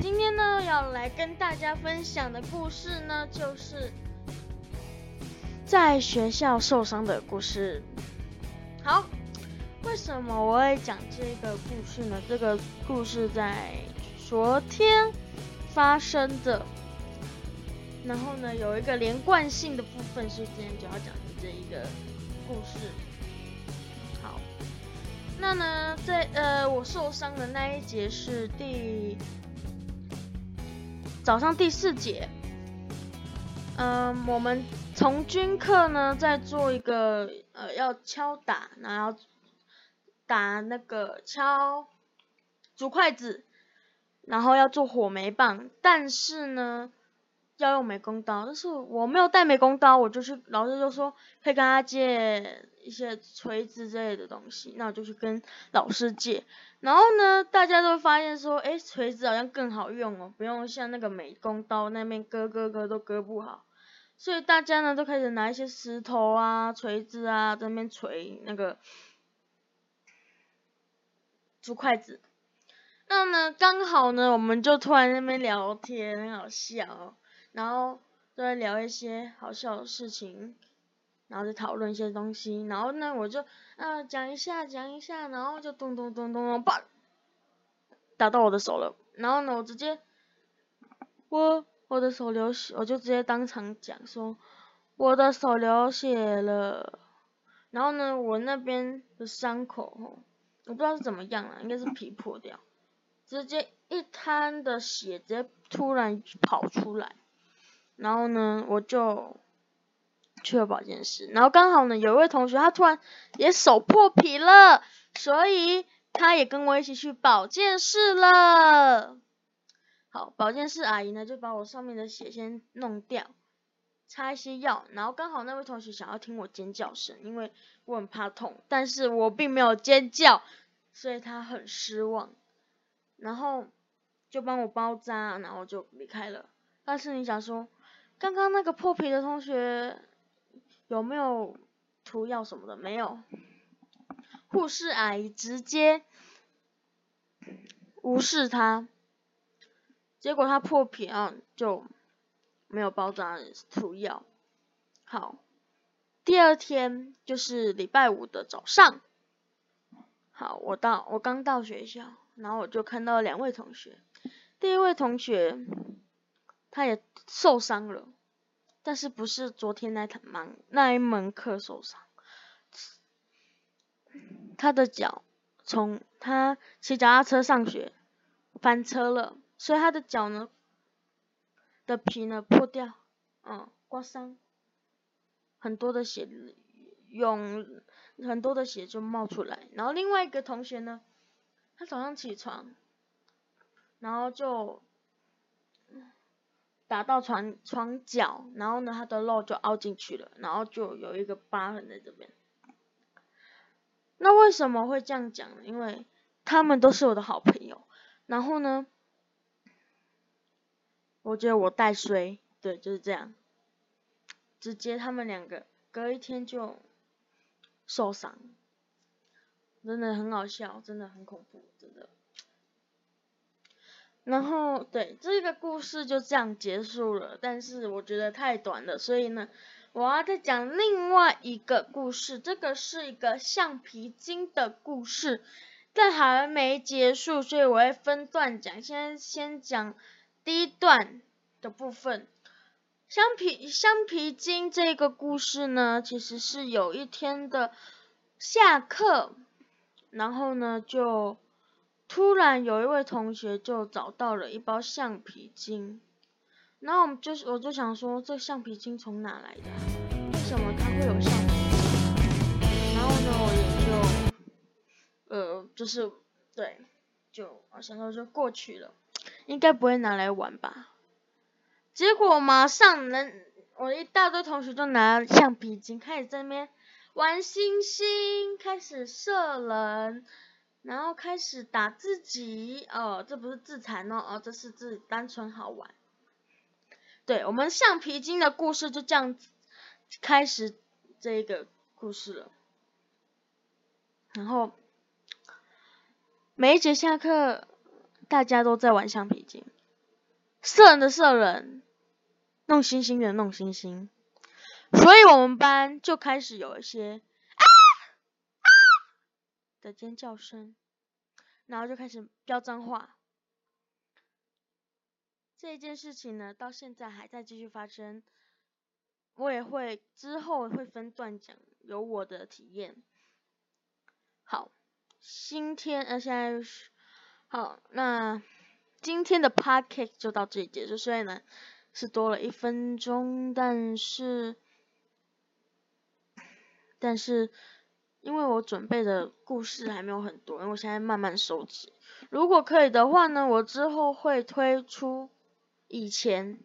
[0.00, 3.92] 今天呢要来跟大家分享的故事呢，就是
[5.66, 7.82] 在学校受伤的故事。
[8.82, 9.04] 好，
[9.82, 12.20] 为什么我会讲这个故事呢？
[12.28, 13.74] 这个故事在
[14.28, 15.12] 昨天
[15.74, 16.64] 发生的，
[18.04, 21.86] 然后呢有一个连贯性的部分是今天就要讲的这一个
[22.46, 22.88] 故事。
[24.22, 24.40] 好，
[25.38, 29.18] 那呢在呃我受伤的那一节是第
[31.28, 32.26] 早上第四节，
[33.76, 34.64] 嗯，我们
[34.94, 39.18] 从军课呢在做一个呃要敲打，然后
[40.26, 41.86] 打那个敲
[42.76, 43.44] 竹筷子，
[44.22, 46.90] 然后要做火煤棒，但是呢
[47.58, 51.10] 要用美工刀，但是我没有带美工刀，我就去老师就说
[51.42, 55.42] 可以跟他借一些锤子之类的东西，那我就去跟
[55.72, 56.44] 老师借。
[56.80, 63.64] 然后呢，大家都发现说，哎，锤子好像更好用哦，不用像那个美工刀那边割割割都割不好。
[64.16, 68.78] 所以大家呢都开始拿一些石头啊、锤子啊在那边锤那个
[71.62, 72.20] 竹筷子。
[73.08, 77.16] 那呢，刚好呢，我们就突然那边聊天，很好笑，
[77.52, 78.00] 然后
[78.34, 80.54] 都在聊一些好笑的事情，
[81.26, 82.66] 然后再讨论一些东西。
[82.66, 83.44] 然后呢，我就
[83.76, 86.82] 啊讲一下讲一下，然后就咚咚咚咚咚，啪，
[88.16, 88.94] 打到我的手了。
[89.14, 89.98] 然后呢，我直接
[91.28, 94.36] 我我的手流血，我就直接当场讲说
[94.96, 97.00] 我的手流血了。
[97.70, 100.22] 然后呢，我那边的伤口吼，
[100.66, 102.60] 我不知道是怎么样了，应该是皮破掉，
[103.26, 107.16] 直接一滩的血直接突然跑出来。
[107.98, 109.36] 然后呢，我就
[110.44, 113.00] 去了保健室，然后刚好呢，有一位同学他突然
[113.36, 114.84] 也手破皮了，
[115.16, 119.18] 所以他也跟我一起去保健室了。
[120.10, 123.26] 好，保健室阿姨呢就把我上面的血先弄掉，
[124.06, 127.52] 擦一些药，然后刚好那位同学想要听我尖叫声，因为
[127.84, 130.42] 我很怕痛，但是我并没有尖叫，
[130.92, 132.30] 所以他很失望，
[133.16, 133.66] 然后
[134.30, 136.48] 就帮我包扎，然后就离开了。
[136.84, 137.68] 但是你想说，
[138.18, 140.02] 刚刚那个破皮的同学
[140.88, 141.56] 有没有
[142.04, 142.76] 涂药什么的？
[142.76, 143.18] 没有，
[144.48, 146.02] 护士阿姨直接
[148.02, 148.88] 无视他。
[150.18, 151.86] 结果他破皮啊，就
[152.66, 153.38] 没有包扎
[153.70, 154.24] 涂药。
[155.04, 155.36] 好，
[156.24, 159.00] 第二天就是礼拜五的早上。
[160.32, 163.98] 好，我到我刚到学校，然后我就看到两位同学。
[164.58, 165.56] 第一位同学
[166.78, 168.06] 他也受伤了，
[168.84, 172.00] 但是不是昨天那堂忙那一门课受伤，
[174.56, 175.24] 他的脚
[175.64, 177.92] 从他骑脚踏车上学
[178.62, 179.36] 翻车了。
[179.56, 180.48] 所以他的脚呢
[181.84, 182.92] 的皮呢破掉，
[183.42, 184.38] 嗯，刮伤，
[185.58, 186.28] 很多的血
[187.08, 187.82] 涌，
[188.18, 189.66] 很多的血就冒出来。
[189.72, 191.00] 然后另外一个同学呢，
[191.76, 192.72] 他早上起床，
[193.98, 194.80] 然后就
[196.88, 202.32] 打到床床角，然后呢他的肉就凹进去了，然后就有一个疤痕在这边。
[204.16, 205.62] 那为什么会这样讲呢？
[205.62, 206.04] 因为
[206.44, 207.86] 他们都是我的好朋友，
[208.26, 208.86] 然后呢。
[211.22, 213.34] 我觉得我带衰，对，就是这样。
[214.60, 216.80] 直接他们两个隔一天就
[217.86, 218.38] 受伤，
[219.84, 222.08] 真的很好笑，真的很恐怖，真的。
[224.28, 229.48] 然后对这个故事就这样结束了，但是我觉得太短了，所以呢，
[229.92, 232.38] 我要再讲另外一个故事。
[232.38, 235.42] 这个是一个橡皮筋的故事，
[235.94, 238.82] 但还没结束，所以我会分段讲。
[238.82, 239.94] 先先讲。
[240.44, 241.22] 第一段
[241.62, 242.26] 的部分，
[243.08, 247.72] 橡皮橡皮筋这个故事呢，其实是有一天的
[248.38, 249.34] 下课，
[250.10, 251.38] 然后呢，就
[252.18, 256.00] 突然有一位同学就找到了一包橡皮筋，
[256.80, 259.62] 然后我们就是我就想说，这橡皮筋从哪来的？
[260.32, 262.58] 为什么它会有橡皮筋？
[262.96, 266.10] 然后呢，我也就呃，就是
[266.56, 266.80] 对，
[267.30, 268.92] 就我想说就过去了。
[269.46, 270.88] 应该不会拿来玩吧？
[271.94, 276.68] 结果马上人，我一大堆同学就拿橡皮筋开始在那边
[277.12, 280.26] 玩星星，开始射人，
[280.88, 282.88] 然后开始打自己。
[282.90, 285.90] 哦，这不是自残哦，哦，这是自单纯好玩。
[287.26, 289.48] 对我们橡皮筋的故事就这样子
[290.22, 290.74] 开始
[291.20, 292.50] 这个故事了。
[294.32, 294.72] 然后
[296.54, 297.68] 每一节下课。
[298.30, 299.64] 大家都在玩橡皮筋，
[300.60, 301.80] 射人的射人，
[302.66, 304.10] 弄星星的弄星星，
[304.92, 307.22] 所以我们班就开始有一些
[309.88, 310.76] 的尖叫声，
[311.64, 313.16] 然后就开始飙脏话。
[315.56, 318.22] 这件事情呢，到现在还在继续发生。
[319.34, 323.02] 我也会之后会分段讲，有我的体验。
[324.42, 324.70] 好，
[325.20, 326.60] 今天呃现在
[327.46, 328.42] 好，那
[329.00, 330.98] 今天的 podcast 就到这里结束。
[330.98, 331.40] 虽然呢
[331.92, 334.60] 是多了一分钟，但是
[336.98, 337.52] 但是
[338.20, 341.92] 因为我准备的故事还没有很多，因为我现在慢慢收集。
[342.30, 345.30] 如果可以的话呢，我之后会推出。
[345.90, 346.58] 以前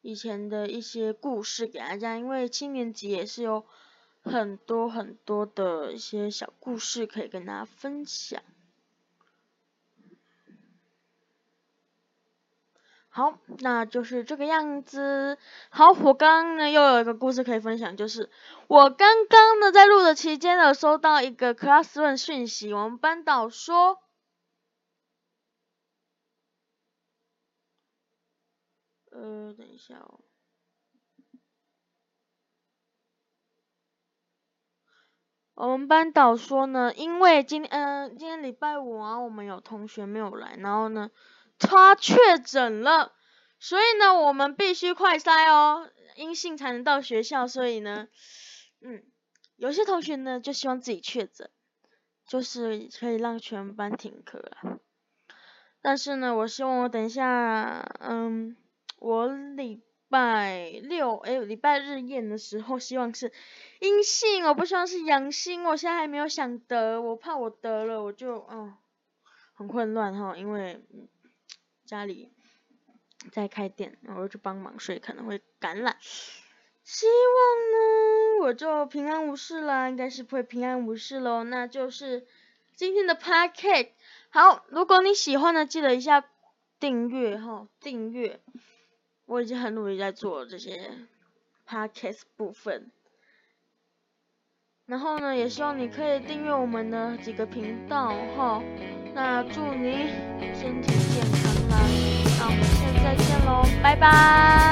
[0.00, 3.64] 以前的一些故事给大家，因为七年级也是有
[4.22, 8.42] 很多很多的一些小故事可以跟大家分享。
[13.16, 15.38] 好，那就是这个样子。
[15.70, 18.28] 好，我刚刚呢又有一个故事可以分享，就是
[18.66, 23.98] 我刚刚呢在录的期间呢收到一个 Classroom 讯息，我们班导说。
[29.12, 30.20] 呃，等一下哦。
[35.54, 41.10] 我们班导说呢，因为今天嗯今天礼拜五啊，我们有同学没有来，然后呢
[41.58, 43.12] 他确诊了，
[43.58, 48.08] 所以呢我们必须快筛哦，阴性才能到学校，所以呢，
[48.80, 49.02] 嗯，
[49.56, 51.50] 有些同学呢就希望自己确诊，
[52.26, 54.50] 就是可以让全班停课。
[55.82, 58.56] 但是呢，我希望我等一下，嗯。
[58.98, 63.30] 我礼拜六哎，礼拜日验的时候，希望是
[63.78, 65.64] 阴性，我不希望是阳性。
[65.64, 68.74] 我现在还没有想得，我怕我得了，我就嗯
[69.52, 70.82] 很混乱哈，因为
[71.86, 72.30] 家里
[73.32, 75.96] 在开店，然后去帮忙，所以可能会感染。
[76.84, 81.42] 希望呢，我就平安无事啦，应该是不会平安无事喽。
[81.44, 82.26] 那就是
[82.74, 83.90] 今天的 packet。
[84.30, 86.24] 好，如果你喜欢的，记得一下
[86.78, 88.40] 订阅哈，订阅。
[89.24, 90.92] 我已经很努力在做这些
[91.66, 92.92] podcast 部分，
[94.84, 98.62] 然后呢，也希望你可以订阅我们的几个频道哈。
[99.14, 100.10] 那祝你
[100.54, 101.25] 身体健
[103.98, 104.65] 拜。